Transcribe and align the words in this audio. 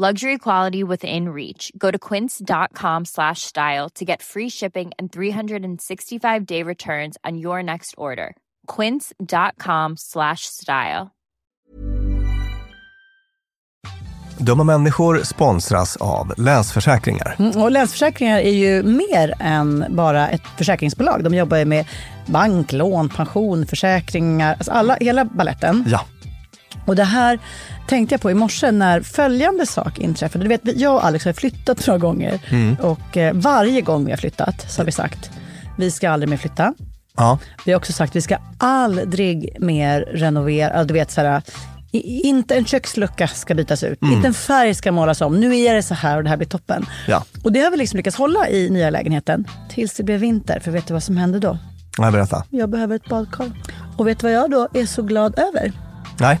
Luxury 0.00 0.38
quality 0.38 0.84
within 0.84 1.28
reach. 1.30 1.72
Go 1.76 1.90
to 1.90 1.98
quince.com 1.98 3.04
slash 3.04 3.42
style 3.42 3.88
to 3.96 4.04
get 4.04 4.22
free 4.22 4.48
shipping 4.48 4.92
and 4.96 5.10
365 5.12 6.46
day 6.46 6.62
returns 6.62 7.16
on 7.24 7.36
your 7.36 7.62
next 7.64 7.94
order. 7.96 8.36
Quince.com 8.76 9.96
slash 9.96 10.40
style. 10.46 11.10
Dumma 14.40 14.64
människor 14.64 15.20
sponsras 15.24 15.96
av 15.96 16.32
Länsförsäkringar. 16.36 17.36
Mm, 17.38 17.62
Och 17.62 17.70
Länsförsäkringar 17.70 18.38
är 18.38 18.52
ju 18.52 18.82
mer 18.82 19.34
än 19.40 19.84
bara 19.90 20.28
ett 20.28 20.42
försäkringsbolag. 20.58 21.24
De 21.24 21.34
jobbar 21.34 21.56
ju 21.56 21.64
med 21.64 21.86
bank, 22.26 22.72
lån, 22.72 23.08
pension, 23.08 23.66
försäkringar, 23.66 24.52
alltså 24.54 24.72
alla, 24.72 24.96
hela 25.00 25.24
balletten. 25.24 25.84
Ja, 25.88 26.00
Och 26.88 26.96
det 26.96 27.04
här 27.04 27.38
tänkte 27.88 28.12
jag 28.12 28.20
på 28.20 28.30
i 28.30 28.34
morse 28.34 28.70
när 28.70 29.00
följande 29.00 29.66
sak 29.66 29.98
inträffade. 29.98 30.44
Du 30.44 30.48
vet, 30.48 30.60
jag 30.64 30.94
och 30.94 31.04
Alex 31.04 31.24
har 31.24 31.32
flyttat 31.32 31.86
några 31.86 31.98
gånger 31.98 32.40
och 32.80 33.16
eh, 33.16 33.34
varje 33.34 33.80
gång 33.80 34.04
vi 34.04 34.10
har 34.10 34.18
flyttat 34.18 34.70
så 34.70 34.80
har 34.80 34.86
vi 34.86 34.92
sagt 34.92 35.30
vi 35.78 35.90
ska 35.90 36.10
aldrig 36.10 36.28
mer 36.28 36.36
flytta. 36.36 36.74
ja. 37.16 37.38
Vi 37.64 37.72
har 37.72 37.78
också 37.78 37.92
sagt 37.92 38.16
vi 38.16 38.20
ska 38.20 38.36
aldrig 38.58 39.56
mer 39.60 40.00
renovera. 40.00 40.84
Du 40.84 40.94
vet, 40.94 41.10
så 41.10 41.20
här, 41.20 41.42
inte 41.92 42.56
en 42.56 42.64
kökslucka 42.64 43.28
ska 43.28 43.54
bytas 43.54 43.82
ut. 43.82 44.02
Inte 44.02 44.26
en 44.28 44.34
färg 44.34 44.74
ska 44.74 44.92
målas 44.92 45.20
om. 45.20 45.40
Nu 45.40 45.58
är 45.58 45.74
det 45.74 45.82
så 45.82 45.94
här 45.94 46.16
och 46.16 46.24
det 46.24 46.30
här 46.30 46.36
blir 46.36 46.48
toppen. 46.48 46.86
Ja. 47.08 47.24
Och 47.42 47.52
det 47.52 47.60
har 47.60 47.70
vi 47.70 47.76
liksom 47.76 47.96
lyckats 47.96 48.16
hålla 48.16 48.48
i 48.48 48.70
nya 48.70 48.90
lägenheten 48.90 49.44
tills 49.70 49.94
det 49.94 50.02
blev 50.02 50.20
vinter. 50.20 50.60
För 50.60 50.70
vet 50.70 50.86
du 50.86 50.92
vad 50.92 51.02
som 51.02 51.16
hände 51.16 51.38
då? 51.38 51.58
Nej, 51.98 52.12
berätta. 52.12 52.44
Jag 52.50 52.70
behöver 52.70 52.96
ett 52.96 53.08
badkar. 53.08 53.52
Och 53.96 54.06
vet 54.06 54.18
du 54.18 54.26
vad 54.26 54.32
jag 54.32 54.50
då 54.50 54.68
är 54.74 54.86
så 54.86 55.02
glad 55.02 55.38
över? 55.38 55.72
Nej. 56.20 56.40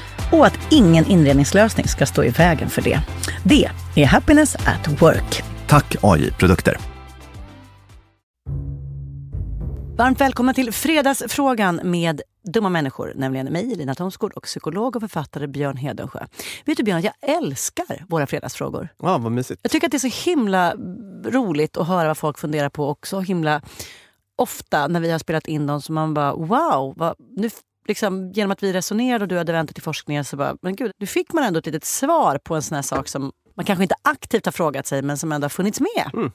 och 0.31 0.45
att 0.45 0.59
ingen 0.71 1.05
inredningslösning 1.05 1.87
ska 1.87 2.05
stå 2.05 2.23
i 2.23 2.29
vägen 2.29 2.69
för 2.69 2.81
det. 2.81 2.99
Det 3.43 3.69
är 3.95 4.05
Happiness 4.05 4.55
at 4.55 5.01
Work. 5.01 5.43
Tack 5.67 5.95
AI 6.01 6.31
Produkter. 6.31 6.77
Varmt 9.97 10.21
välkomna 10.21 10.53
till 10.53 10.71
Fredagsfrågan 10.71 11.81
med 11.83 12.21
dumma 12.53 12.69
människor, 12.69 13.13
nämligen 13.15 13.53
mig, 13.53 13.75
Lina 13.75 13.95
Thomsgård 13.95 14.33
och 14.33 14.43
psykolog 14.43 14.95
och 14.95 15.01
författare 15.01 15.47
Björn 15.47 15.77
Hedensjö. 15.77 16.25
Vet 16.65 16.77
du 16.77 16.83
Björn, 16.83 17.01
jag 17.01 17.13
älskar 17.21 18.05
våra 18.09 18.27
fredagsfrågor. 18.27 18.87
Ja, 18.99 19.17
vad 19.17 19.31
mysigt. 19.31 19.59
Jag 19.63 19.71
tycker 19.71 19.87
att 19.87 19.91
det 19.91 19.97
är 19.97 20.09
så 20.09 20.29
himla 20.29 20.75
roligt 21.25 21.77
att 21.77 21.87
höra 21.87 22.07
vad 22.07 22.17
folk 22.17 22.39
funderar 22.39 22.69
på 22.69 22.85
och 22.85 23.07
så 23.07 23.19
himla 23.19 23.61
ofta 24.35 24.87
när 24.87 24.99
vi 24.99 25.11
har 25.11 25.19
spelat 25.19 25.47
in 25.47 25.67
dem 25.67 25.81
så 25.81 25.93
man 25.93 26.13
bara 26.13 26.33
wow, 26.33 26.93
vad, 26.97 27.15
nu 27.37 27.49
liksom, 27.87 28.31
genom 28.31 28.51
att 28.51 28.63
vi 28.63 28.73
resonerade 28.73 29.23
och 29.23 29.27
du 29.27 29.37
hade 29.37 29.51
väntat 29.51 29.75
till 29.75 29.83
forskningen 29.83 30.25
så 30.25 30.37
bara, 30.37 30.57
men 30.61 30.75
gud, 30.75 30.91
nu 30.97 31.05
fick 31.05 31.33
man 31.33 31.43
ändå 31.43 31.59
ett 31.59 31.65
litet 31.65 31.85
svar 31.85 32.37
på 32.37 32.55
en 32.55 32.61
sån 32.61 32.75
här 32.75 32.81
sak 32.81 33.07
som 33.07 33.31
man 33.55 33.65
kanske 33.65 33.83
inte 33.83 33.95
aktivt 34.01 34.45
har 34.45 34.51
frågat 34.51 34.87
sig 34.87 35.01
men 35.01 35.17
som 35.17 35.31
ändå 35.31 35.45
har 35.45 35.49
funnits 35.49 35.79
med. 35.79 36.31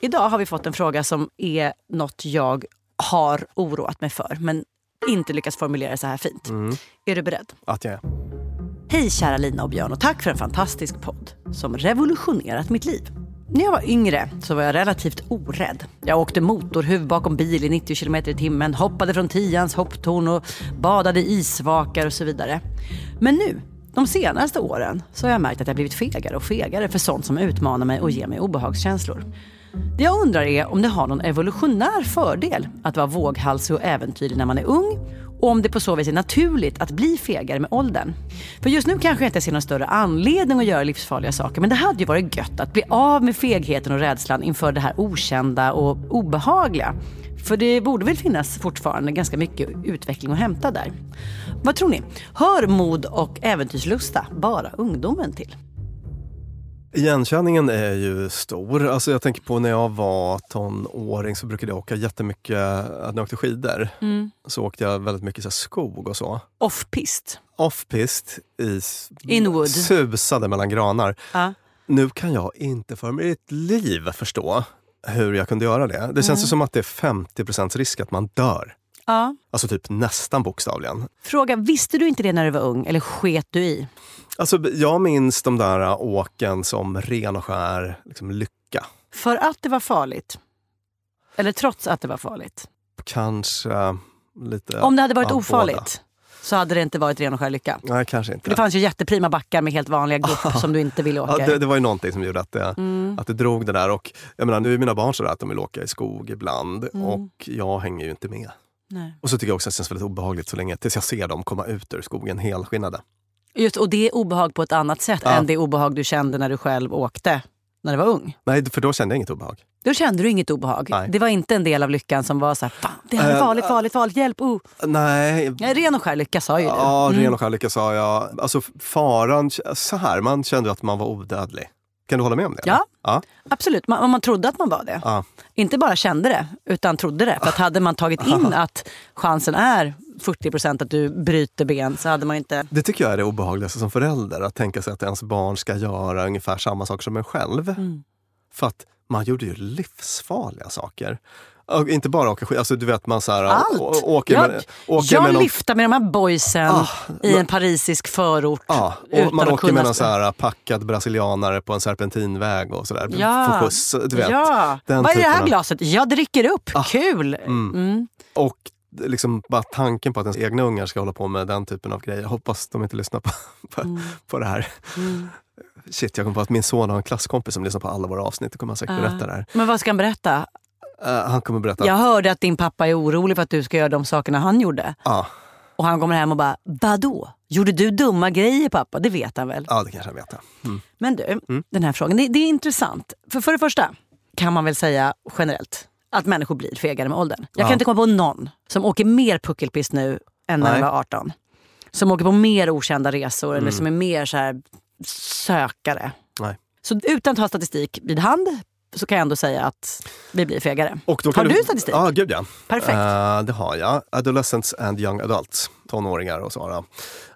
Idag 0.00 0.28
har 0.28 0.38
vi 0.38 0.46
fått 0.46 0.66
en 0.66 0.72
fråga 0.72 1.04
som 1.04 1.30
är 1.36 1.72
något 1.92 2.24
jag 2.24 2.64
har 2.96 3.46
oroat 3.54 4.00
mig 4.00 4.10
för 4.10 4.36
men 4.40 4.64
inte 5.08 5.32
lyckats 5.32 5.56
formulera 5.56 5.96
så 5.96 6.06
här 6.06 6.16
fint. 6.16 6.50
Är 7.06 7.14
du 7.14 7.22
beredd? 7.22 7.52
Att 7.66 7.84
jag 7.84 7.94
är. 7.94 8.00
Hej 8.90 9.10
kära 9.10 9.36
Lina 9.36 9.62
och 9.62 9.70
Björn 9.70 9.92
och 9.92 10.00
tack 10.00 10.22
för 10.22 10.30
en 10.30 10.36
fantastisk 10.36 11.00
podd 11.00 11.30
som 11.52 11.76
revolutionerat 11.76 12.70
mitt 12.70 12.84
liv. 12.84 13.19
När 13.52 13.64
jag 13.64 13.72
var 13.72 13.90
yngre 13.90 14.30
så 14.42 14.54
var 14.54 14.62
jag 14.62 14.74
relativt 14.74 15.22
orädd. 15.28 15.84
Jag 16.00 16.18
åkte 16.18 16.40
motorhuv 16.40 17.06
bakom 17.06 17.36
bil 17.36 17.64
i 17.64 17.68
90 17.68 17.96
km 17.96 18.14
i 18.14 18.22
timmen, 18.22 18.74
hoppade 18.74 19.14
från 19.14 19.28
tians 19.28 19.74
hopptorn 19.74 20.28
och 20.28 20.44
badade 20.78 21.20
i 21.20 21.32
isvakar 21.32 22.06
och 22.06 22.12
så 22.12 22.24
vidare. 22.24 22.60
Men 23.20 23.34
nu, 23.34 23.60
de 23.94 24.06
senaste 24.06 24.58
åren, 24.58 25.02
så 25.12 25.26
har 25.26 25.32
jag 25.32 25.40
märkt 25.40 25.60
att 25.60 25.66
jag 25.66 25.76
blivit 25.76 25.94
fegare 25.94 26.36
och 26.36 26.42
fegare 26.42 26.88
för 26.88 26.98
sånt 26.98 27.24
som 27.24 27.38
utmanar 27.38 27.86
mig 27.86 28.00
och 28.00 28.10
ger 28.10 28.26
mig 28.26 28.40
obehagskänslor. 28.40 29.24
Det 29.96 30.04
jag 30.04 30.20
undrar 30.22 30.42
är 30.42 30.72
om 30.72 30.82
det 30.82 30.88
har 30.88 31.06
någon 31.06 31.20
evolutionär 31.20 32.02
fördel 32.02 32.68
att 32.82 32.96
vara 32.96 33.06
våghalsig 33.06 33.76
och 33.76 33.82
äventyrlig 33.82 34.36
när 34.36 34.46
man 34.46 34.58
är 34.58 34.64
ung 34.64 34.98
och 35.40 35.48
om 35.48 35.62
det 35.62 35.68
på 35.68 35.80
så 35.80 35.96
vis 35.96 36.08
är 36.08 36.12
naturligt 36.12 36.80
att 36.80 36.90
bli 36.90 37.16
fegare 37.16 37.60
med 37.60 37.68
åldern. 37.72 38.12
För 38.62 38.70
just 38.70 38.86
nu 38.86 38.98
kanske 38.98 39.24
jag 39.24 39.28
inte 39.28 39.40
ser 39.40 39.52
någon 39.52 39.62
större 39.62 39.84
anledning 39.84 40.58
att 40.58 40.64
göra 40.64 40.82
livsfarliga 40.82 41.32
saker 41.32 41.60
men 41.60 41.70
det 41.70 41.76
hade 41.76 41.98
ju 41.98 42.04
varit 42.04 42.36
gött 42.36 42.60
att 42.60 42.72
bli 42.72 42.82
av 42.88 43.24
med 43.24 43.36
fegheten 43.36 43.92
och 43.92 43.98
rädslan 43.98 44.42
inför 44.42 44.72
det 44.72 44.80
här 44.80 44.94
okända 44.96 45.72
och 45.72 45.98
obehagliga. 46.08 46.94
För 47.44 47.56
det 47.56 47.80
borde 47.80 48.04
väl 48.04 48.16
finnas 48.16 48.58
fortfarande 48.58 49.12
ganska 49.12 49.36
mycket 49.36 49.68
utveckling 49.84 50.32
att 50.32 50.38
hämta 50.38 50.70
där. 50.70 50.92
Vad 51.62 51.76
tror 51.76 51.88
ni? 51.88 52.02
Hör 52.34 52.66
mod 52.66 53.04
och 53.04 53.38
äventyrslusta 53.42 54.26
bara 54.36 54.70
ungdomen 54.78 55.32
till? 55.32 55.56
Igenkänningen 56.92 57.68
är 57.68 57.92
ju 57.92 58.30
stor. 58.30 58.86
Alltså 58.86 59.10
jag 59.10 59.22
tänker 59.22 59.42
på 59.42 59.58
när 59.58 59.70
jag 59.70 59.88
var 59.88 60.38
tonåring 60.38 61.36
så 61.36 61.46
brukade 61.46 61.72
jag 61.72 61.78
åka 61.78 61.94
jättemycket, 61.94 62.56
när 62.56 63.12
jag 63.14 63.22
åkte 63.22 63.36
skidor. 63.36 63.88
Mm. 64.00 64.30
Så 64.46 64.64
åkte 64.64 64.84
jag 64.84 64.98
väldigt 64.98 65.24
mycket 65.24 65.44
så 65.44 65.50
skog 65.50 66.08
och 66.08 66.16
så. 66.16 66.40
Off-pist. 66.58 67.38
Off-pist 67.56 68.38
i 68.58 68.80
Inwood. 69.22 69.70
susade 69.70 70.48
mellan 70.48 70.68
granar. 70.68 71.16
Ja. 71.32 71.54
Nu 71.86 72.10
kan 72.10 72.32
jag 72.32 72.56
inte 72.56 72.96
för 72.96 73.12
mitt 73.12 73.52
liv 73.52 74.10
förstå 74.12 74.64
hur 75.06 75.34
jag 75.34 75.48
kunde 75.48 75.64
göra 75.64 75.86
det. 75.86 76.10
Det 76.14 76.22
känns 76.22 76.42
ju 76.42 76.46
som 76.46 76.62
att 76.62 76.72
det 76.72 76.78
är 76.78 76.82
50 76.82 77.78
risk 77.78 78.00
att 78.00 78.10
man 78.10 78.26
dör. 78.34 78.74
Ja. 79.12 79.36
Alltså 79.50 79.68
typ 79.68 79.90
nästan 79.90 80.42
bokstavligen. 80.42 81.08
Fråga, 81.22 81.56
visste 81.56 81.98
du 81.98 82.08
inte 82.08 82.22
det 82.22 82.32
när 82.32 82.44
du 82.44 82.50
var 82.50 82.60
ung 82.60 82.86
eller 82.86 83.00
sket 83.00 83.46
du 83.50 83.60
i? 83.60 83.86
Alltså, 84.38 84.58
jag 84.74 85.00
minns 85.00 85.42
de 85.42 85.58
där 85.58 86.02
åken 86.02 86.64
som 86.64 87.00
ren 87.00 87.36
och 87.36 87.44
skär 87.44 88.00
liksom, 88.04 88.30
lycka. 88.30 88.86
För 89.14 89.36
att 89.36 89.56
det 89.60 89.68
var 89.68 89.80
farligt? 89.80 90.38
Eller 91.36 91.52
trots 91.52 91.86
att 91.86 92.00
det 92.00 92.08
var 92.08 92.16
farligt? 92.16 92.68
Kanske 93.04 93.96
lite 94.44 94.80
Om 94.80 94.96
det 94.96 95.02
hade 95.02 95.14
varit 95.14 95.28
båda. 95.28 95.38
ofarligt 95.38 96.00
så 96.42 96.56
hade 96.56 96.74
det 96.74 96.82
inte 96.82 96.98
varit 96.98 97.20
ren 97.20 97.34
och 97.34 97.40
skär 97.40 97.50
lycka. 97.50 97.80
Nej, 97.82 98.04
kanske 98.06 98.32
inte. 98.34 98.44
För 98.44 98.50
det 98.50 98.56
fanns 98.56 98.74
ju 98.74 98.78
jätteprima 98.78 99.28
backar 99.30 99.62
med 99.62 99.72
helt 99.72 99.88
vanliga 99.88 100.18
gupp 100.18 100.52
som 100.60 100.72
du 100.72 100.80
inte 100.80 101.02
ville 101.02 101.20
åka 101.20 101.34
Ja, 101.38 101.46
det, 101.46 101.58
det 101.58 101.66
var 101.66 101.74
ju 101.74 101.80
någonting 101.80 102.12
som 102.12 102.22
gjorde 102.24 102.40
att 102.40 102.52
det, 102.52 102.74
Mm. 102.78 103.18
att 103.20 103.26
det 103.26 103.32
drog 103.32 103.66
det 103.66 103.72
där. 103.72 103.90
Och 103.90 104.12
jag 104.36 104.46
menar, 104.46 104.60
nu 104.60 104.74
är 104.74 104.78
mina 104.78 104.94
barn 104.94 105.14
sådär 105.14 105.30
att 105.30 105.38
de 105.38 105.48
vill 105.48 105.58
åka 105.58 105.82
i 105.82 105.88
skog 105.88 106.30
ibland 106.30 106.88
Mm. 106.94 107.06
och 107.06 107.30
jag 107.44 107.78
hänger 107.78 108.04
ju 108.04 108.10
inte 108.10 108.28
med. 108.28 108.50
Nej. 108.90 109.14
Och 109.20 109.30
så 109.30 109.38
tycker 109.38 109.50
jag 109.50 109.54
också 109.54 109.68
att 109.68 109.72
det 109.74 109.76
känns 109.76 109.90
väldigt 109.90 110.04
obehagligt 110.04 110.48
så 110.48 110.56
länge 110.56 110.76
tills 110.76 110.94
jag 110.94 111.04
ser 111.04 111.28
dem 111.28 111.42
komma 111.42 111.64
ut 111.66 111.94
ur 111.94 112.02
skogen 112.02 112.38
helskinnade. 112.38 113.00
Just, 113.54 113.76
och 113.76 113.90
det 113.90 114.08
är 114.08 114.14
obehag 114.14 114.54
på 114.54 114.62
ett 114.62 114.72
annat 114.72 115.02
sätt 115.02 115.20
Ja. 115.24 115.30
än 115.30 115.46
det 115.46 115.56
obehag 115.56 115.94
du 115.94 116.04
kände 116.04 116.38
när 116.38 116.48
du 116.48 116.56
själv 116.56 116.94
åkte 116.94 117.42
när 117.82 117.92
du 117.92 117.98
var 117.98 118.06
ung. 118.06 118.36
Nej, 118.46 118.64
för 118.70 118.80
då 118.80 118.92
kände 118.92 119.14
jag 119.14 119.16
inget 119.16 119.30
obehag. 119.30 119.62
Då 119.84 119.94
kände 119.94 120.22
du 120.22 120.28
inget 120.30 120.50
obehag. 120.50 120.86
Nej. 120.90 121.08
Det 121.10 121.18
var 121.18 121.28
inte 121.28 121.54
en 121.54 121.64
del 121.64 121.82
av 121.82 121.90
lyckan 121.90 122.24
som 122.24 122.38
var 122.38 122.54
så 122.54 122.64
här, 122.64 122.70
fan 122.80 122.90
det 123.10 123.16
här 123.16 123.30
är 123.30 123.34
Eh, 123.34 123.38
farligt, 123.40 123.64
farligt, 123.66 123.92
farligt, 123.92 124.16
hjälp, 124.16 124.40
oh. 124.40 124.58
Nej, 124.86 125.50
Nej, 125.60 125.74
ren 125.74 125.94
och 125.94 126.02
skär 126.02 126.16
lycka 126.16 126.40
sa 126.40 126.58
ju 126.60 126.64
du. 126.66 126.70
ja, 126.72 127.08
Mm. 127.10 127.20
ren 127.22 127.34
och 127.34 127.40
skär 127.40 127.50
lycka 127.50 127.70
sa 127.70 127.94
jag. 127.94 128.40
Alltså 128.40 128.60
faran, 128.80 129.50
så 129.74 129.96
här, 129.96 130.20
man 130.20 130.44
kände 130.44 130.70
att 130.70 130.82
man 130.82 130.98
var 130.98 131.06
odödlig. 131.06 131.64
Kan 132.10 132.18
du 132.18 132.22
hålla 132.22 132.36
med 132.36 132.46
om 132.46 132.54
det? 132.54 132.62
Ja. 132.64 132.84
ja. 133.02 133.22
Absolut, 133.50 133.88
man, 133.88 134.10
man 134.10 134.20
trodde 134.20 134.48
att 134.48 134.58
man 134.58 134.68
var 134.68 134.84
det. 134.84 135.00
Ja. 135.04 135.24
Inte 135.54 135.78
bara 135.78 135.96
kände 135.96 136.28
det, 136.28 136.46
utan 136.64 136.96
trodde 136.96 137.24
det. 137.24 137.38
För 137.42 137.48
att 137.48 137.54
hade 137.54 137.80
man 137.80 137.94
tagit 137.94 138.26
in 138.26 138.52
att 138.54 138.88
chansen 139.14 139.54
är 139.54 139.94
40% 140.20 140.82
att 140.82 140.90
du 140.90 141.08
bryter 141.08 141.64
ben 141.64 141.96
så 141.96 142.08
hade 142.08 142.26
man 142.26 142.36
inte... 142.36 142.66
Det 142.70 142.82
tycker 142.82 143.04
jag 143.04 143.12
är 143.12 143.16
det 143.16 143.24
obehagligaste 143.24 143.78
som 143.78 143.90
förälder, 143.90 144.40
att 144.40 144.54
tänka 144.54 144.82
sig 144.82 144.92
att 144.92 145.02
ens 145.02 145.22
barn 145.22 145.56
ska 145.56 145.76
göra 145.76 146.26
ungefär 146.26 146.58
samma 146.58 146.86
saker 146.86 147.02
som 147.02 147.16
en 147.16 147.24
själv. 147.24 147.68
Mm. 147.68 148.04
För 148.52 148.66
att 148.66 148.86
man 149.08 149.24
gjorde 149.24 149.46
ju 149.46 149.54
livsfarliga 149.54 150.68
saker. 150.68 151.18
Inte 151.88 152.08
bara 152.08 152.30
åka 152.30 152.46
skidor, 152.46 152.58
alltså 152.58 152.76
du 152.76 152.86
vet 152.86 153.06
man 153.06 153.20
så 153.20 153.32
här, 153.32 153.44
Allt! 153.44 153.80
åker 154.02 154.34
jag 154.34 154.48
med, 154.50 154.64
åker 154.86 155.14
jag 155.14 155.22
med 155.22 155.32
någon, 155.34 155.42
lyfter 155.42 155.74
med 155.74 155.84
de 155.84 155.92
här 155.92 156.00
boysen 156.10 156.70
Ah, 156.70 156.88
i 157.22 157.36
en 157.36 157.46
parisisk 157.46 158.08
förort. 158.08 158.60
Ja, 158.66 158.94
utan 159.10 159.26
och 159.28 159.34
man 159.34 159.48
åker 159.48 159.72
med 159.72 159.84
någon 159.84 159.94
så 159.94 160.04
här 160.04 160.32
packad 160.32 160.86
brasilianare 160.86 161.60
på 161.62 161.72
en 161.72 161.80
serpentinväg 161.80 162.74
och 162.74 162.88
sådär. 162.88 163.08
Ja. 163.18 163.46
Får 163.60 163.60
skjuts, 163.66 163.96
du 164.06 164.16
vet. 164.16 164.30
Ja. 164.30 164.78
den 164.86 165.02
Vad 165.02 165.12
är 165.12 165.16
det 165.16 165.22
här 165.22 165.40
av- 165.40 165.46
glaset? 165.46 165.80
Jag 165.80 166.08
dricker 166.08 166.50
upp. 166.50 166.70
Ah. 166.74 166.82
Kul! 166.84 167.34
Mm. 167.34 167.70
Mm. 167.74 168.08
Och 168.34 168.56
liksom 169.00 169.42
bara 169.48 169.62
tanken 169.62 170.12
på 170.12 170.20
att 170.20 170.26
ens 170.26 170.36
egna 170.38 170.62
ungar 170.62 170.86
ska 170.86 171.00
hålla 171.00 171.12
på 171.12 171.28
med 171.28 171.46
den 171.46 171.66
typen 171.66 171.92
av 171.92 172.00
grejer. 172.00 172.20
Jag 172.22 172.28
hoppas 172.28 172.68
de 172.68 172.82
inte 172.82 172.96
lyssnar 172.96 173.20
på, 173.20 173.30
på, 173.74 173.80
Mm. 173.80 174.00
på 174.26 174.38
det 174.38 174.46
här. 174.46 174.66
Shit, 175.90 176.16
jag 176.18 176.26
kom 176.26 176.34
på 176.34 176.40
att 176.40 176.50
min 176.50 176.62
son 176.62 176.90
har 176.90 176.96
en 176.96 177.02
klasskompis 177.02 177.54
som 177.54 177.64
lyssnar 177.64 177.80
på 177.80 177.88
alla 177.88 178.08
våra 178.08 178.22
avsnitt. 178.22 178.52
Det 178.52 178.58
kommer 178.58 178.70
han 178.70 178.76
säkert 178.76 178.98
Ah. 178.98 179.00
berätta 179.00 179.26
det 179.26 179.32
här. 179.32 179.46
Men 179.52 179.66
vad 179.66 179.80
ska 179.80 179.90
han 179.90 179.96
berätta? 179.96 180.46
Eh, 181.04 181.30
han 181.30 181.40
kommer 181.40 181.60
berätta. 181.60 181.86
Jag 181.86 181.94
hörde 181.94 182.30
att 182.30 182.40
din 182.40 182.56
pappa 182.56 182.86
är 182.88 182.98
orolig 183.00 183.36
för 183.36 183.42
att 183.42 183.50
du 183.50 183.62
ska 183.62 183.76
göra 183.76 183.88
de 183.88 184.04
sakerna 184.04 184.38
han 184.38 184.60
gjorde. 184.60 184.94
Ja, 185.04 185.26
Och 185.76 185.84
han 185.84 186.00
kommer 186.00 186.14
hem 186.14 186.30
och 186.30 186.36
bara, 186.36 186.56
vadå? 186.64 187.30
Gjorde 187.48 187.72
du 187.72 187.90
dumma 187.90 188.30
grejer 188.30 188.68
pappa? 188.68 188.98
Det 188.98 189.10
vet 189.10 189.36
han 189.36 189.48
väl? 189.48 189.66
ja, 189.68 189.82
det 189.84 189.90
kanske 189.90 190.08
han 190.08 190.14
vet. 190.16 190.34
Mm. 190.64 190.80
Men 190.98 191.16
du, 191.16 191.40
den 191.70 191.82
här 191.84 191.92
frågan, 191.92 192.16
det, 192.16 192.28
det 192.28 192.38
är 192.38 192.48
intressant. 192.48 193.12
För, 193.32 193.40
för 193.40 193.52
det 193.52 193.58
första 193.58 193.90
kan 194.36 194.52
man 194.52 194.64
väl 194.64 194.74
säga 194.74 195.14
generellt 195.38 195.88
att 196.12 196.26
människor 196.26 196.54
blir 196.54 196.74
fegare 196.74 197.08
med 197.08 197.18
åldern. 197.18 197.46
Jag 197.52 197.64
kan 197.64 197.68
Ja. 197.68 197.72
inte 197.72 197.84
komma 197.84 197.96
på 197.96 198.06
någon 198.06 198.48
som 198.68 198.84
åker 198.84 199.04
mer 199.04 199.38
puckelpist 199.38 199.92
nu 199.92 200.18
än 200.48 200.60
när 200.60 200.74
de 200.74 200.80
var 200.80 200.98
18. 201.00 201.32
Som 201.90 202.10
åker 202.12 202.24
på 202.24 202.32
mer 202.32 202.70
okända 202.70 203.12
resor 203.12 203.48
eller 203.50 203.58
Mm. 203.60 203.72
som 203.72 203.86
är 203.86 203.90
mer 203.90 204.24
så 204.24 204.36
här 204.36 204.62
sökare. 205.06 206.12
Nej. 206.40 206.58
Så 206.82 207.00
utan 207.02 207.32
att 207.32 207.38
ha 207.38 207.48
statistik 207.48 207.98
vid 208.02 208.18
hand 208.18 208.48
så 208.96 209.06
kan 209.06 209.18
jag 209.18 209.22
ändå 209.22 209.36
säga 209.36 209.62
att 209.64 210.10
vi 210.32 210.46
blir 210.46 210.60
fegare. 210.60 210.98
Har 211.06 211.32
kan 211.32 211.48
du 211.48 211.54
statistik? 211.64 211.94
Ja, 211.94 212.10
gud 212.10 212.30
ja. 212.30 212.44
Perfekt. 212.68 212.88
Eh, 212.88 213.42
det 213.42 213.52
har 213.52 213.76
jag. 213.76 214.02
Adolescents 214.12 214.74
and 214.78 215.00
young 215.00 215.20
adults, 215.20 215.70
tonåringar 215.88 216.38
och 216.38 216.52
sådana, 216.52 216.84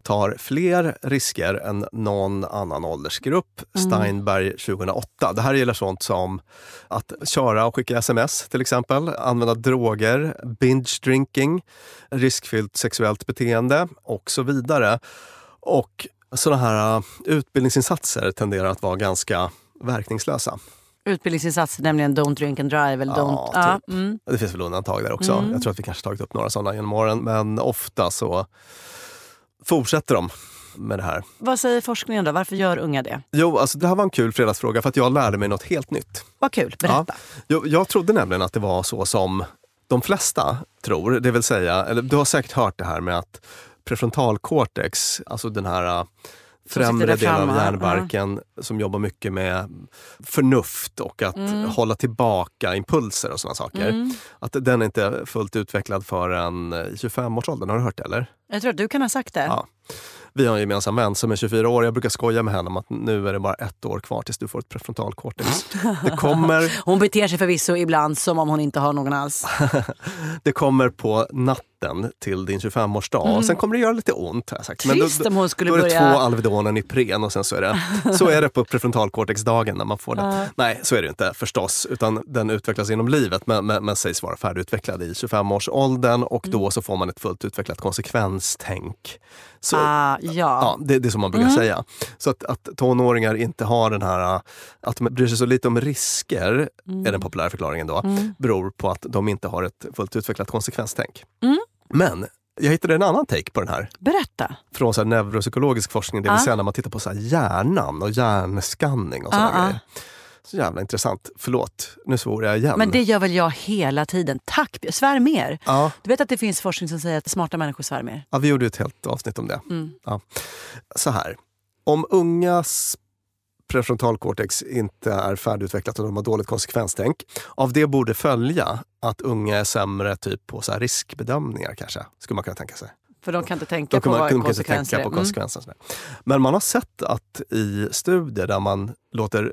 tar 0.02 0.36
fler 0.38 0.98
risker 1.02 1.54
än 1.54 1.86
någon 1.92 2.44
annan 2.44 2.84
åldersgrupp. 2.84 3.62
Mm. 3.76 3.90
Steinberg 3.90 4.50
2008. 4.50 5.32
Det 5.32 5.42
här 5.42 5.54
gäller 5.54 5.72
sånt 5.72 6.02
som 6.02 6.40
att 6.88 7.12
köra 7.24 7.66
och 7.66 7.76
skicka 7.76 7.98
sms 7.98 8.48
till 8.48 8.60
exempel, 8.60 9.08
använda 9.08 9.54
droger, 9.54 10.36
binge 10.60 10.98
drinking, 11.02 11.62
riskfyllt 12.10 12.76
sexuellt 12.76 13.26
beteende 13.26 13.88
och 14.02 14.30
så 14.30 14.42
vidare. 14.42 14.98
Och 15.60 16.06
sådana 16.32 16.62
här 16.62 16.96
eh, 16.96 17.02
utbildningsinsatser 17.24 18.30
tenderar 18.30 18.68
att 18.68 18.82
vara 18.82 18.96
ganska 18.96 19.50
verkningslösa. 19.80 20.58
Utbildningsinsatser, 21.04 21.82
nämligen 21.82 22.16
Don't 22.16 22.34
drink 22.34 22.60
and 22.60 22.70
drive. 22.70 23.02
Eller 23.02 23.12
Ja, 23.16 23.18
don't, 23.22 23.50
ja, 23.54 23.74
typ. 23.74 23.88
mm. 23.88 24.18
Det 24.30 24.38
finns 24.38 24.54
väl 24.54 24.60
undantag 24.60 25.02
där 25.02 25.12
också. 25.12 25.32
Mm. 25.32 25.52
Jag 25.52 25.62
tror 25.62 25.70
att 25.72 25.78
vi 25.78 25.82
kanske 25.82 26.02
tagit 26.04 26.20
upp 26.20 26.34
några 26.34 26.50
sådana 26.50 26.74
genom 26.74 26.92
åren. 26.92 27.18
Men 27.18 27.58
ofta 27.58 28.10
så 28.10 28.46
fortsätter 29.64 30.14
de 30.14 30.30
med 30.76 30.98
det 30.98 31.02
här. 31.02 31.24
Vad 31.38 31.60
säger 31.60 31.80
forskningen 31.80 32.24
då? 32.24 32.32
Varför 32.32 32.56
gör 32.56 32.76
unga 32.78 33.02
det? 33.02 33.22
Jo, 33.32 33.58
alltså 33.58 33.78
det 33.78 33.88
här 33.88 33.94
var 33.94 34.04
en 34.04 34.10
kul 34.10 34.32
fredagsfråga 34.32 34.82
för 34.82 34.88
att 34.88 34.96
jag 34.96 35.12
lärde 35.12 35.38
mig 35.38 35.48
något 35.48 35.62
helt 35.62 35.90
nytt. 35.90 36.24
Vad 36.38 36.52
kul, 36.52 36.74
berätta. 36.80 37.14
Jag, 37.46 37.66
jag 37.66 37.88
trodde 37.88 38.12
nämligen 38.12 38.42
att 38.42 38.52
det 38.52 38.60
var 38.60 38.82
så 38.82 39.06
som 39.06 39.44
de 39.86 40.02
flesta 40.02 40.56
tror. 40.84 41.20
Det 41.20 41.30
vill 41.30 41.42
säga, 41.42 41.84
eller 41.84 42.02
du 42.02 42.16
har 42.16 42.24
säkert 42.24 42.52
hört 42.52 42.78
det 42.78 42.84
här 42.84 43.00
med 43.00 43.18
att 43.18 43.40
prefrontalcortex, 43.84 45.20
alltså 45.26 45.48
den 45.48 45.66
här 45.66 46.06
främre 46.68 47.16
delen 47.16 47.50
av 47.50 47.56
hjärnbarken 47.56 48.40
som 48.60 48.80
jobbar 48.80 48.98
mycket 48.98 49.32
med 49.32 49.86
förnuft 50.24 51.00
och 51.00 51.22
att 51.22 51.36
Mm. 51.36 51.64
hålla 51.70 51.94
tillbaka 51.94 52.74
impulser 52.74 53.30
och 53.32 53.40
sådana 53.40 53.54
saker. 53.54 54.10
Att 54.38 54.56
den 54.60 54.82
är 54.82 54.86
inte 54.86 55.22
fullt 55.26 55.56
utvecklad 55.56 56.06
förrän 56.06 56.72
i 56.72 56.96
25-årsåldern. 56.96 57.68
Har 57.70 57.76
du 57.76 57.82
hört 57.84 57.96
det 57.96 58.02
eller? 58.04 58.26
Jag 58.48 58.60
tror 58.62 58.70
att 58.70 58.76
du 58.76 58.88
kan 58.88 59.02
ha 59.02 59.08
sagt 59.08 59.34
det. 59.34 59.44
Ja. 59.44 59.66
Vi 60.36 60.46
har 60.46 60.54
en 60.54 60.60
gemensam 60.60 60.96
vän 60.96 61.14
som 61.14 61.32
är 61.32 61.36
24 61.36 61.68
år. 61.68 61.84
Jag 61.84 61.92
brukar 61.94 62.08
skoja 62.08 62.42
med 62.42 62.54
henne 62.54 62.70
om 62.70 62.76
att 62.76 62.90
nu 62.90 63.28
är 63.28 63.32
det 63.32 63.40
bara 63.40 63.54
ett 63.54 63.84
år 63.84 64.00
kvar 64.00 64.22
tills 64.22 64.38
du 64.38 64.48
får 64.48 64.58
ett 64.58 64.68
prefrontalcortex. 64.68 65.64
Det 66.04 66.10
kommer 66.16 66.72
Hon 66.84 66.98
beter 66.98 67.28
sig 67.28 67.38
förvisso 67.38 67.76
ibland 67.76 68.18
som 68.18 68.38
om 68.38 68.48
hon 68.48 68.60
inte 68.60 68.80
har 68.80 68.92
någon 68.92 69.12
alls. 69.12 69.46
Det 70.42 70.52
kommer 70.52 70.88
på 70.88 71.26
natten 71.32 72.10
till 72.18 72.44
din 72.46 72.58
25-årsdag. 72.58 73.36
Och 73.36 73.44
sen 73.44 73.56
kommer 73.56 73.74
det 73.74 73.80
göra 73.80 73.92
lite 73.92 74.12
ont. 74.12 74.50
Har 74.50 74.58
jag 74.58 74.66
sagt. 74.66 74.84
Mm. 74.84 74.98
Trist 74.98 75.26
om 75.26 75.36
hon 75.36 75.48
skulle 75.48 75.70
då 75.70 75.74
är 75.76 75.78
det 75.82 75.88
börja- 75.88 76.12
två 76.12 76.18
Alvedon 76.18 76.76
Ipren 76.76 77.24
och 77.24 77.32
sen 77.32 77.44
så 77.44 77.56
är 77.56 77.60
det, 77.60 77.78
så 78.14 78.28
är 78.28 78.42
det 78.42 78.48
på 78.48 78.64
prefrontalcortexdagen 78.64 79.76
när 79.78 79.84
man 79.84 79.98
får 79.98 80.14
det. 80.16 80.48
Nej, 80.56 80.80
så 80.82 80.96
är 80.96 81.02
det 81.02 81.08
inte 81.08 81.32
förstås. 81.34 81.86
Utan 81.90 82.22
den 82.26 82.50
utvecklas 82.50 82.90
genom 82.90 83.08
livet 83.08 83.46
men, 83.46 83.66
men, 83.66 83.84
men 83.84 83.96
sägs 83.96 84.22
vara 84.22 84.36
färdigutvecklad 84.36 85.02
i 85.02 85.12
25-årsåldern 85.12 86.22
och 86.22 86.46
Mm. 86.46 86.60
då 86.60 86.70
så 86.70 86.82
får 86.82 86.96
man 86.96 87.08
ett 87.10 87.20
fullt 87.20 87.44
utvecklat 87.44 87.80
konsekvenstänk. 87.80 89.18
Så, 89.60 89.76
Ah, 89.76 90.18
ja. 90.24 90.32
Ja, 90.32 90.78
det, 90.80 90.98
det 90.98 91.08
är 91.08 91.10
som 91.10 91.20
man 91.20 91.30
brukar 91.30 91.48
säga. 91.48 91.84
Så 92.18 92.30
att, 92.30 92.44
att 92.44 92.68
tonåringar 92.76 93.34
inte 93.34 93.64
har 93.64 93.90
den 93.90 94.02
här, 94.02 94.40
att 94.80 94.96
de 94.96 95.04
bryr 95.04 95.26
sig 95.26 95.38
så 95.38 95.46
lite 95.46 95.68
om 95.68 95.80
risker, 95.80 96.68
är 97.06 97.12
den 97.12 97.20
populära 97.20 97.50
förklaringen 97.50 97.86
då, 97.86 98.02
beror 98.38 98.70
på 98.70 98.90
att 98.90 99.06
de 99.08 99.28
inte 99.28 99.48
har 99.48 99.62
ett 99.62 99.86
fullt 99.96 100.16
utvecklat 100.16 100.50
konsekvenstänk. 100.50 101.24
Men 101.94 102.26
jag 102.60 102.70
hittade 102.70 102.94
en 102.94 103.02
annan 103.02 103.26
take 103.26 103.50
på 103.52 103.60
den 103.60 103.68
här, 103.68 103.88
Berätta. 103.98 104.56
från 104.74 104.94
så 104.94 105.00
här 105.00 105.06
neuropsykologisk 105.06 105.90
forskning, 105.92 106.22
det 106.22 106.28
vill 106.28 106.36
Ah. 106.36 106.44
säga 106.44 106.56
när 106.56 106.62
man 106.62 106.72
tittar 106.74 106.90
på 106.90 107.00
så 107.00 107.10
här 107.10 107.16
hjärnan 107.20 108.02
och 108.02 108.10
hjärnskanning 108.10 109.26
och 109.26 109.32
sådana 109.32 109.50
Ah, 109.66 109.68
ah. 109.68 109.74
Så 110.46 110.56
jävla 110.56 110.80
intressant. 110.80 111.30
Förlåt, 111.36 111.96
nu 112.06 112.18
svor 112.18 112.44
jag 112.44 112.58
igen. 112.58 112.74
Men 112.78 112.90
det 112.90 113.02
gör 113.02 113.18
väl 113.18 113.32
jag 113.34 113.50
hela 113.50 114.06
tiden. 114.06 114.40
Tack, 114.44 114.84
svär 114.90 115.20
mer. 115.20 115.58
ja, 115.66 115.92
Du 116.02 116.08
vet 116.08 116.20
att 116.20 116.28
det 116.28 116.36
finns 116.36 116.60
forskning 116.60 116.88
som 116.88 117.00
säger 117.00 117.18
att 117.18 117.28
smarta 117.28 117.56
människor 117.56 117.82
svär 117.84 118.02
mer? 118.02 118.26
ja, 118.30 118.38
vi 118.38 118.48
gjorde 118.48 118.66
ett 118.66 118.76
helt 118.76 119.06
avsnitt 119.06 119.38
om 119.38 119.48
det. 119.48 119.60
Mm. 119.70 119.90
Ja. 120.04 120.20
Så 120.96 121.10
här, 121.10 121.36
om 121.84 122.06
ungas 122.10 122.96
prefrontalcortex 123.68 124.62
inte 124.62 125.12
är 125.12 125.36
färdigutvecklat 125.36 125.98
och 125.98 126.04
de 126.04 126.16
har 126.16 126.22
dåligt 126.22 126.46
konsekvenstänk. 126.46 127.16
Av 127.54 127.72
det 127.72 127.86
borde 127.86 128.14
följa 128.14 128.78
att 129.02 129.20
unga 129.20 129.56
är 129.56 129.64
sämre 129.64 130.16
typ 130.16 130.46
på 130.46 130.60
så 130.60 130.72
riskbedömningar 130.78 131.74
kanske, 131.74 132.00
skulle 132.18 132.34
man 132.34 132.44
kunna 132.44 132.54
tänka 132.54 132.74
sig. 132.74 132.88
För 133.24 133.32
de 133.32 133.44
kan 133.44 133.54
inte 133.56 133.66
tänka 133.66 133.96
Då 133.96 134.00
på 134.00 134.10
man, 134.10 134.20
vad 134.20 134.28
kan 134.30 134.38
man 134.38 134.46
inte 134.46 134.48
konsekvenser 134.56 134.96
tänka 134.96 135.04
på 135.04 135.08
Mm. 135.08 135.18
konsekvenserna. 135.18 135.74
Men 136.24 136.42
man 136.42 136.52
har 136.54 136.60
sett 136.60 137.02
att 137.02 137.40
i 137.50 137.88
studier 137.90 138.46
där 138.46 138.60
man 138.60 138.94
låter 139.12 139.52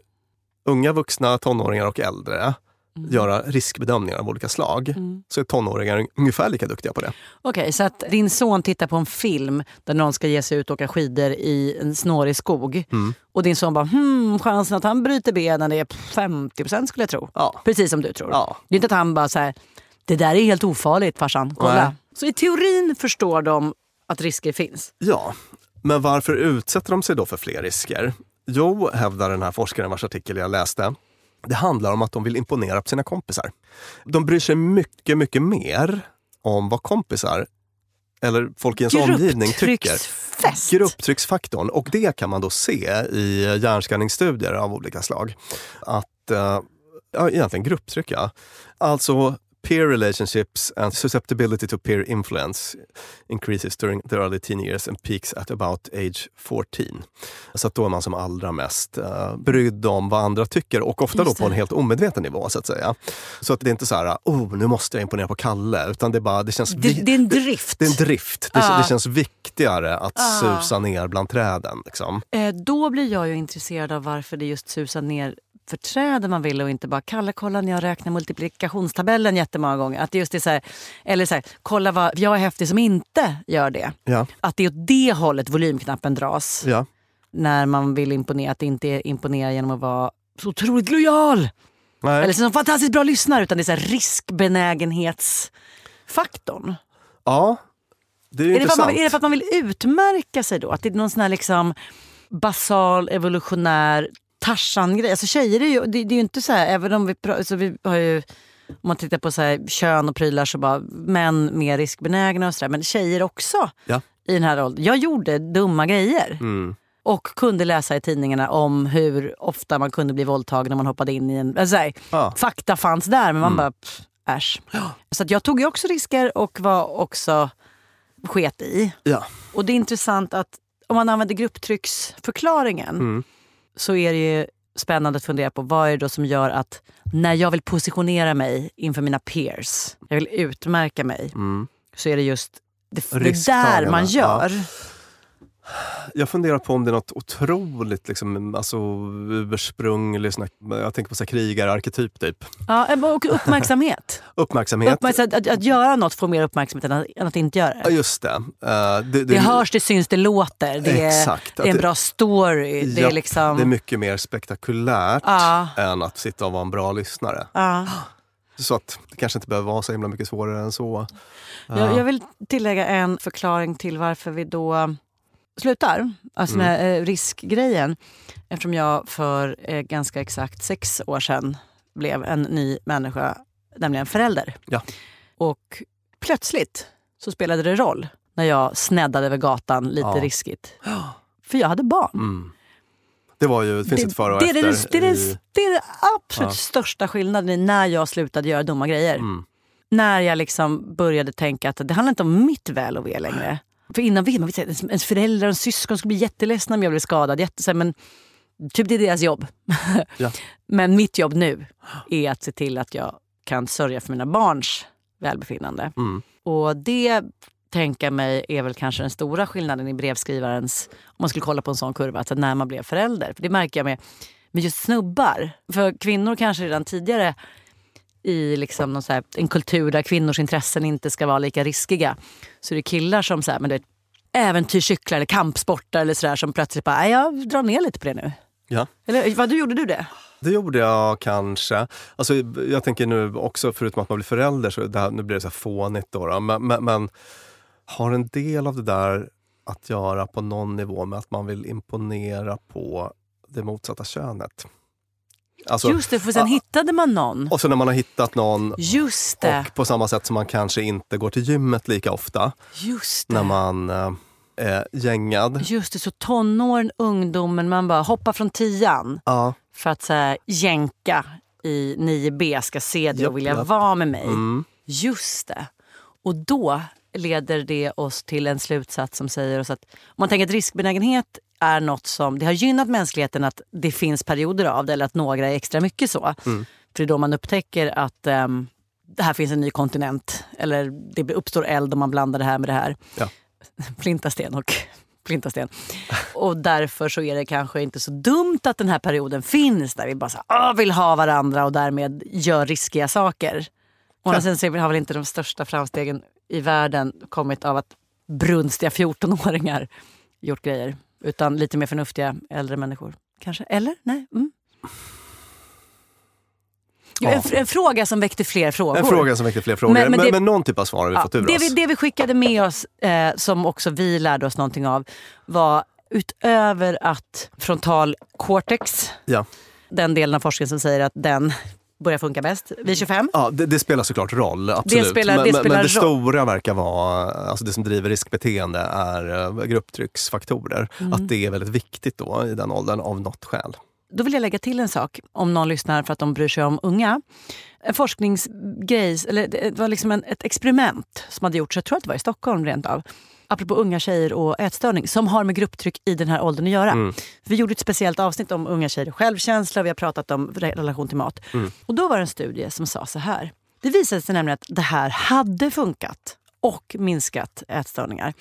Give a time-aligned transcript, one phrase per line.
[0.66, 2.54] unga vuxna, tonåringar och äldre
[2.98, 3.12] Mm.
[3.12, 4.94] göra riskbedömningar av olika slag,
[5.28, 7.14] så är tonåringar ungefär lika duktiga på det.
[7.42, 10.70] Okej, så att din son tittar på en film där någon ska ge sig ut
[10.70, 12.84] och åka skidor i en snårig skog.
[12.92, 13.14] Mm.
[13.32, 17.30] Och din son bara, hmm, chansen att han bryter benen är 50% skulle jag tro.
[17.34, 17.62] Ja.
[17.66, 18.30] Precis som du tror.
[18.32, 18.58] Ja.
[18.70, 19.54] Det är inte att han bara så här,
[20.06, 21.84] det där är helt ofarligt farsan, kolla.
[21.84, 21.94] Nej.
[22.16, 23.74] Så i teorin förstår de
[24.08, 24.94] att risker finns.
[24.98, 25.34] Ja,
[25.82, 28.14] men varför utsätter de sig då för fler risker?
[28.48, 30.94] Jo, hävdar den här forskaren vars artikel jag läste,
[31.48, 33.52] det handlar om att de vill imponera på sina kompisar.
[34.06, 36.02] De bryr sig mycket, mycket mer
[36.42, 37.48] om vad kompisar
[38.22, 40.02] eller folk i ens omgivning tycker.
[40.72, 41.70] Grupptrycksfaktorn.
[41.70, 45.36] Och det kan man då se i hjärnskanningsstudier av olika slag.
[45.82, 46.60] Att, eh,
[47.12, 48.32] ja, egentligen grupptryck ja.
[48.78, 49.38] Alltså
[49.68, 52.78] peer relationships and susceptibility to peer influence
[53.30, 57.04] increases during the early teen years and peaks at about age 14.
[57.56, 61.02] Så att då är man som allra mest uh, brydd om vad andra tycker och
[61.02, 61.56] ofta då på en det.
[61.56, 62.96] helt omedveten nivå så att säga.
[63.42, 66.12] Så att det är inte så här, oh nu måste jag imponera på Kalle, utan
[66.12, 67.80] det är bara, det känns Det, det är en drift.
[67.80, 68.50] det är en drift.
[68.54, 68.78] Det, Ah.
[68.78, 70.40] det känns viktigare att Ah.
[70.60, 71.82] susa ner bland träden.
[71.86, 72.22] Liksom.
[72.32, 75.36] Eh, då blir jag ju intresserad av varför det just susar ner
[75.70, 80.02] för träden man vill och inte bara Kalle kolla när jag räknar multiplikationstabellen jättemånga gånger.
[80.02, 80.62] Att det just är så här,
[81.06, 83.92] eller så här, kolla vad jag är häftig som inte gör det.
[84.04, 84.28] Ja.
[84.40, 86.64] Att det är åt det hållet volymknappen dras.
[86.68, 86.86] Ja.
[87.32, 91.50] När man vill imponera, att det inte är imponera genom att vara så otroligt lojal.
[92.04, 92.24] Nej.
[92.24, 96.76] Eller så fantastiskt bra lyssnare utan det är så riskbenägenhetsfaktorn.
[97.24, 97.58] ja,
[98.30, 98.88] det är Är det, intressant.
[98.88, 100.72] man, är det för att man vill utmärka sig då?
[100.72, 101.74] Att det är någon sån här liksom
[102.30, 104.10] basal evolutionär
[104.42, 105.12] Tarzan-grej.
[105.12, 107.56] Alltså tjejer är ju, det, det är ju inte så här, även om vi, alltså
[107.56, 108.18] vi har ju,
[108.70, 112.56] om man tittar på så här, kön och prylar så bara män mer riskbenägna och
[112.56, 112.70] sådär.
[112.70, 114.02] Men tjejer också Ja.
[114.28, 114.84] i den här åldern.
[114.86, 116.38] Jag gjorde dumma grejer.
[116.42, 116.76] Mm.
[117.04, 121.12] Och kunde läsa i tidningarna om hur ofta man kunde bli våldtagen när man hoppade
[121.14, 121.58] in i en...
[121.58, 122.34] Alltså, så här, Ja.
[122.38, 124.62] Fakta fanns där men man bara, pff, äsch.
[125.12, 127.50] Så jag tog ju också risker och var också
[128.28, 128.94] sket i.
[129.04, 129.24] Ja.
[129.54, 130.48] Och det är intressant att
[130.88, 133.24] om man använder grupptrycksförklaringen Mm.
[133.76, 136.82] Så är det ju spännande att fundera på vad är det då som gör att
[137.14, 141.68] när jag vill positionera mig inför mina peers, jag vill utmärka mig, Mm.
[141.96, 142.52] så är det just
[142.92, 144.50] det, det där man ja.
[146.16, 148.78] Jag funderar på om det är något otroligt liksom, alltså,
[149.54, 152.46] ursprung, eller såna, jag tänker på så här, krigararketyp typ.
[152.68, 154.24] Ja, och uppmärksamhet.
[154.36, 154.94] Uppmärksamhet.
[154.94, 157.84] Uppmärksamhet att, att göra något får mer uppmärksamhet än att, än att inte göra Ja,
[157.90, 157.92] det.
[157.96, 158.30] just det.
[158.66, 160.80] Eh, det, Det hörs, det syns, det låter.
[160.80, 161.56] Det är, Exakt.
[161.58, 162.86] det är en det- bra story.
[162.86, 163.58] Det Ja, är liksom...
[163.58, 165.68] det är mycket mer spektakulärt Ja.
[165.78, 167.48] än att sitta och vara en bra lyssnare.
[167.54, 167.88] ja.
[168.58, 171.08] Så att det kanske inte behöver vara så himla mycket svårare än så.
[171.68, 174.96] Jag, jag vill tillägga en förklaring till varför vi då
[175.62, 176.12] slutar.
[176.34, 176.66] Alltså Mm.
[176.68, 177.96] med eh, riskgrejen.
[178.50, 181.58] Eftersom jag för eh, ganska exakt sex år sedan
[181.96, 183.38] blev en ny människa,
[183.78, 184.56] nämligen förälder.
[184.66, 184.82] Ja.
[185.38, 185.84] Och
[186.20, 190.20] plötsligt så spelade det roll när jag sneddade över gatan lite Ja.
[190.22, 190.74] riskigt.
[191.44, 192.10] För jag hade barn.
[192.14, 192.52] Mm.
[193.38, 194.90] Det, var ju, det finns ett före och det, är efter.
[194.92, 195.82] det, det, är det, i- det är det
[196.16, 196.56] absolut Ja.
[196.56, 199.16] största skillnaden i när jag slutade göra dumma grejer.
[199.16, 199.44] Mm.
[199.92, 203.60] När jag liksom började tänka att det handlar inte om mitt väl och ve längre.
[203.96, 207.00] För innan vet man vet, ens- föräldrar och syskon skulle bli jätteledsna om jag blev
[207.00, 207.40] skadad.
[207.40, 207.94] Jätte, men
[208.74, 209.48] typ det är deras jobb.
[210.18, 210.32] Ja.
[210.68, 211.66] Men mitt jobb nu
[212.10, 214.86] är att se till att jag kan sörja för mina barns
[215.20, 215.92] välbefinnande.
[215.98, 216.22] Mm.
[216.44, 217.22] Och det
[217.70, 221.72] tänka mig är väl kanske den stora skillnaden i brevskrivarens, om man skulle kolla på
[221.72, 223.34] en sån kurva, alltså när man blev förälder.
[223.34, 224.02] För det märker jag med,
[224.52, 225.52] med just snubbar.
[225.74, 227.36] För kvinnor kanske redan tidigare
[228.24, 232.18] i liksom någon här, en kultur där kvinnors intressen inte ska vara lika riskiga.
[232.62, 233.82] Så det är killar som så här, men det är
[234.50, 238.14] äventyrscyklar eller kampsportar eller sådär som plötsligt bara, "Nej, jag drar ner lite på det
[238.14, 238.32] nu.
[238.68, 238.88] Ja.
[239.08, 240.06] Eller vad, du gjorde du det?
[240.40, 241.88] Det gjorde jag kanske.
[242.16, 242.34] Alltså,
[242.70, 245.48] jag tänker nu också, förutom att man blir förälder, så här, nu blir det så
[245.48, 247.10] här fånigt då, då men, men, men
[247.86, 249.30] har en del av det där
[249.66, 253.14] att göra på någon nivå med att man vill imponera på
[253.48, 254.68] det motsatta könet.
[255.70, 257.48] Alltså, Just det, för sen hittade man någon.
[257.52, 259.60] och så när man har hittat någon Just det.
[259.68, 263.34] och på samma sätt som man kanske inte går till gymmet lika ofta Just det.
[263.34, 264.12] när man eh,
[264.58, 265.62] är gängad.
[265.66, 270.38] Just det, så tonåren, ungdomen, man bara hoppar från tian Ja, för att så här,
[270.46, 271.26] jänka
[271.64, 273.68] i 9B ska se det och vilja japp.
[273.68, 274.24] vara med mig.
[274.24, 275.66] mm, Just det.
[276.24, 276.82] Och då
[277.14, 281.40] leder det oss till en slutsats som säger oss att om man tänker att riskbenägenhet
[281.62, 285.14] är något som det har gynnat mänskligheten att det finns perioder av det eller att
[285.14, 286.34] några är extra mycket så.
[286.46, 286.66] Mm.
[286.66, 288.68] För det är då man upptäcker att ehm,
[289.08, 292.58] det här finns en ny kontinent eller det uppstår eld om man blandar det här
[292.60, 292.96] med det här.
[293.18, 293.30] Ja.
[294.00, 294.74] Flintasten och
[295.28, 295.70] flintasten.
[296.36, 300.08] Och därför så är det kanske inte så dumt att den här perioden finns där
[300.08, 303.68] vi bara så "Åh, vill ha varandra och därmed gör riskiga saker.
[304.24, 307.96] Och sen så har väl inte de största framstegen i världen kommit av att
[308.28, 309.88] brunstiga 14-åringar
[310.42, 310.98] gjort grejer.
[311.24, 313.14] Utan lite mer förnuftiga äldre människor.
[313.40, 313.64] Kanske?
[313.64, 313.96] Eller?
[314.04, 314.26] Nej?
[314.36, 314.52] Mm.
[317.20, 318.98] Jo, en, en fråga som väckte fler frågor.
[318.98, 319.94] en fråga som väcker fler frågor.
[319.94, 321.56] Men- Men, men men, det- någon typ av svar har vi Ja, fått ur det,
[321.56, 321.62] oss.
[321.62, 325.04] vi, det vi skickade med oss, eh, som också vi lärde oss någonting av,
[325.46, 329.46] var utöver att frontal cortex, Ja.
[329.90, 331.54] den delen av forskningen som säger att den
[332.04, 333.30] börjar funka bäst vid 25.
[333.34, 334.70] Ja, det, det spelar såklart roll.
[334.70, 335.08] Absolut.
[335.08, 336.22] spelar- men, det men- spelar men det roll.
[336.22, 340.88] stora verkar vara, alltså det som driver riskbeteende är eh, grupptrycksfaktorer.
[341.00, 341.14] Mm.
[341.14, 343.78] Att det är väldigt viktigt då i den åldern av något skäl.
[344.14, 346.64] Då vill jag lägga till en sak, om någon lyssnar för att de bryr sig
[346.64, 347.22] om unga.
[347.84, 352.04] En forskningsgrej, eller det var liksom en, ett experiment som hade gjorts, jag tror att
[352.04, 353.02] det var i Stockholm rent av.
[353.52, 356.92] Apropå unga tjejer och ätstörning, som har med grupptryck i den här åldern att göra.
[356.92, 357.14] Mm.
[357.44, 360.76] Vi gjorde ett speciellt avsnitt om unga tjejer och självkänsla, vi har pratat om re-
[360.76, 361.40] relation till mat.
[361.54, 361.72] Mm.
[361.86, 363.52] Och då var det en studie som sa så här.
[363.82, 368.34] Det visade sig nämligen att det här hade funkat och minskat ätstörningar.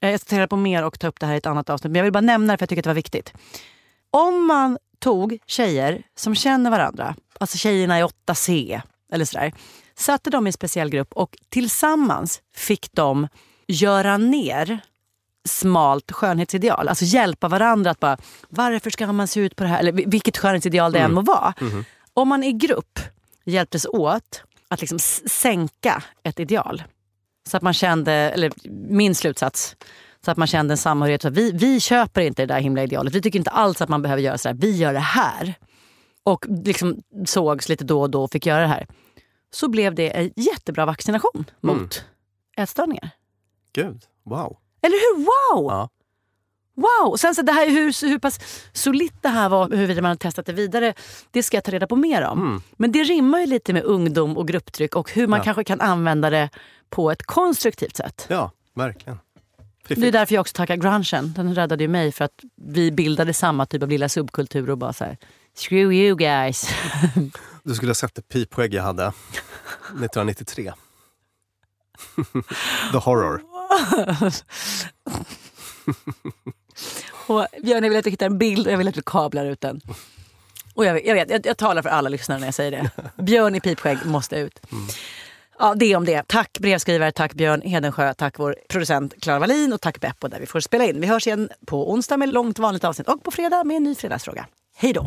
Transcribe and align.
Eh, 0.00 0.10
Jag 0.10 0.20
ska 0.20 0.30
ta 0.30 0.36
reda 0.36 0.48
på 0.48 0.56
mer 0.56 0.84
och 0.84 1.00
ta 1.00 1.06
upp 1.08 1.20
det 1.20 1.26
här 1.26 1.34
i 1.34 1.36
ett 1.38 1.46
annat 1.46 1.70
avsnitt, 1.70 1.90
men 1.92 1.96
jag 1.98 2.04
vill 2.04 2.12
bara 2.12 2.20
nämna 2.20 2.52
det 2.52 2.58
för 2.58 2.62
jag 2.62 2.68
tycker 2.68 2.80
att 2.80 2.84
det 2.84 2.88
var 2.90 2.94
viktigt. 2.94 3.32
Om 4.10 4.46
man 4.46 4.78
tog 4.98 5.38
tjejer 5.46 6.02
som 6.16 6.34
känner 6.34 6.70
varandra, 6.70 7.14
alltså 7.40 7.58
tjejerna 7.58 8.00
i 8.00 8.02
8C 8.02 8.80
eller 9.12 9.24
sådär, 9.24 9.52
satte 9.98 10.30
dem 10.30 10.46
i 10.46 10.48
en 10.48 10.52
speciell 10.52 10.90
grupp 10.90 11.12
och 11.12 11.36
tillsammans 11.48 12.40
fick 12.56 12.92
de 12.92 13.28
göra 13.68 14.16
ner 14.16 14.80
smalt 15.48 16.12
skönhetsideal. 16.12 16.88
Alltså 16.88 17.04
hjälpa 17.04 17.48
varandra 17.48 17.90
att 17.90 18.00
bara, 18.00 18.16
varför 18.48 18.90
ska 18.90 19.12
man 19.12 19.28
se 19.28 19.40
ut 19.40 19.56
på 19.56 19.64
det 19.64 19.70
här? 19.70 19.78
Eller 19.78 19.92
vilket 19.92 20.38
skönhetsideal 20.38 20.92
det 20.92 20.98
än 20.98 21.14
må 21.14 21.20
vara. 21.20 21.54
Om 22.14 22.28
man 22.28 22.44
i 22.44 22.52
grupp 22.52 22.98
hjälptes 23.44 23.86
åt 23.86 24.42
att 24.68 24.80
liksom 24.80 24.98
sänka 25.28 26.02
ett 26.22 26.40
ideal. 26.40 26.82
Så 27.48 27.56
att 27.56 27.62
man 27.62 27.74
kände, 27.74 28.12
eller 28.12 28.52
min 28.90 29.14
slutsats, 29.14 29.76
så 30.24 30.30
att 30.30 30.36
man 30.36 30.46
kände 30.46 30.72
en 30.72 30.78
samhörighet. 30.78 31.24
Att 31.24 31.32
vi, 31.32 31.52
vi 31.52 31.80
köper 31.80 32.20
inte 32.20 32.42
det 32.42 32.54
där 32.54 32.60
himla 32.60 32.82
idealet. 32.82 33.14
Vi 33.14 33.22
tycker 33.22 33.38
inte 33.38 33.50
alls 33.50 33.82
att 33.82 33.88
man 33.88 34.02
behöver 34.02 34.22
göra 34.22 34.38
så 34.38 34.48
här. 34.48 34.56
Vi 34.56 34.76
gör 34.76 34.92
det 34.92 34.98
här. 34.98 35.54
Och 36.24 36.46
liksom 36.48 37.02
sågs 37.26 37.68
lite 37.68 37.84
då 37.84 38.00
och 38.00 38.10
då 38.10 38.22
och 38.22 38.30
fick 38.32 38.46
göra 38.46 38.60
det 38.60 38.66
här. 38.66 38.86
Så 39.50 39.68
blev 39.68 39.94
det 39.94 40.16
en 40.16 40.30
jättebra 40.36 40.86
vaccination 40.86 41.44
mot 41.60 42.04
ätstörningar. 42.56 43.10
Gud, 43.82 44.02
wow. 44.24 44.56
Eller 44.82 44.96
hur? 45.16 45.24
Wow! 45.24 45.70
Ja. 45.72 45.88
Wow! 46.74 47.16
Sen 47.16 47.34
så 47.34 47.42
det 47.42 47.52
här, 47.52 47.70
hur, 47.70 48.06
hur 48.08 48.18
pass 48.18 48.40
solitt 48.72 49.14
det 49.22 49.28
här 49.28 49.48
var, 49.48 49.70
huruvida 49.70 50.02
man 50.02 50.08
har 50.08 50.16
testat 50.16 50.46
det 50.46 50.52
vidare, 50.52 50.94
det 51.30 51.42
ska 51.42 51.56
jag 51.56 51.64
ta 51.64 51.72
reda 51.72 51.86
på 51.86 51.96
mer 51.96 52.22
om. 52.22 52.38
Mm. 52.42 52.62
Men 52.76 52.92
det 52.92 53.04
rimmar 53.04 53.40
ju 53.40 53.46
lite 53.46 53.72
med 53.72 53.82
ungdom 53.84 54.36
och 54.36 54.48
grupptryck 54.48 54.96
och 54.96 55.10
hur 55.12 55.26
man 55.26 55.38
Ja. 55.38 55.44
kanske 55.44 55.64
kan 55.64 55.80
använda 55.80 56.30
det 56.30 56.50
på 56.90 57.10
ett 57.10 57.22
konstruktivt 57.22 57.96
sätt. 57.96 58.26
Ja, 58.28 58.50
verkligen. 58.74 59.18
Det 59.88 59.94
är 59.94 59.96
Fiffigt. 59.96 60.12
därför 60.12 60.34
jag 60.34 60.40
också 60.40 60.54
tackar 60.56 60.76
grungen. 60.76 61.32
Den 61.36 61.54
räddade 61.54 61.84
ju 61.84 61.88
mig 61.88 62.12
för 62.12 62.24
att 62.24 62.44
vi 62.56 62.92
bildade 62.92 63.34
samma 63.34 63.66
typ 63.66 63.82
av 63.82 63.88
lilla 63.88 64.08
subkultur 64.08 64.70
och 64.70 64.78
bara 64.78 64.92
så 64.92 65.04
här, 65.04 65.16
screw 65.56 65.94
you 65.94 66.16
guys. 66.16 66.68
Du 67.62 67.74
skulle 67.74 67.90
ha 67.90 67.94
sett 67.94 68.14
det 68.14 68.28
pipskägg 68.28 68.74
jag 68.74 68.82
hade 68.82 69.06
1993. 69.06 70.72
The 72.92 72.98
horror. 72.98 73.42
och 77.26 77.46
Björn, 77.62 77.84
jag 77.84 77.90
vill 77.90 77.98
att 77.98 78.04
du 78.04 78.10
hittar 78.10 78.26
en 78.26 78.38
bild 78.38 78.66
och 78.66 78.72
jag 78.72 78.78
vill 78.78 78.88
att 78.88 78.94
du 78.94 79.02
kablar 79.02 79.46
ut 79.46 79.60
den. 79.60 79.80
Och 80.74 80.84
jag, 80.84 81.06
jag 81.06 81.14
vet, 81.14 81.30
jag, 81.30 81.46
jag 81.46 81.56
talar 81.56 81.82
för 81.82 81.88
alla 81.88 82.08
lyssnare 82.08 82.38
när 82.38 82.46
jag 82.46 82.54
säger 82.54 82.70
det. 82.70 82.90
Björn 83.22 83.54
i 83.54 83.60
pipskägg 83.60 83.98
måste 84.04 84.36
ut. 84.36 84.60
Ja, 85.58 85.74
det 85.74 85.96
om 85.96 86.04
det. 86.04 86.22
Tack 86.26 86.58
brevskrivare, 86.58 87.12
tack 87.12 87.34
Björn 87.34 87.62
Hedensjö, 87.62 88.14
tack 88.14 88.38
vår 88.38 88.56
producent 88.68 89.14
Klara 89.22 89.38
Wallin 89.38 89.72
och 89.72 89.80
tack 89.80 90.00
Beppo 90.00 90.28
där 90.28 90.40
vi 90.40 90.46
får 90.46 90.60
spela 90.60 90.84
in. 90.84 91.00
Vi 91.00 91.06
hörs 91.06 91.26
igen 91.26 91.48
på 91.66 91.92
onsdag 91.92 92.16
med 92.16 92.32
långt 92.32 92.58
vanligt 92.58 92.84
avsnitt 92.84 93.08
och 93.08 93.22
på 93.22 93.30
fredag 93.30 93.64
med 93.64 93.76
en 93.76 93.82
ny 93.82 93.94
fredagsfråga. 93.94 94.46
Hej 94.76 94.92
då! 94.92 95.06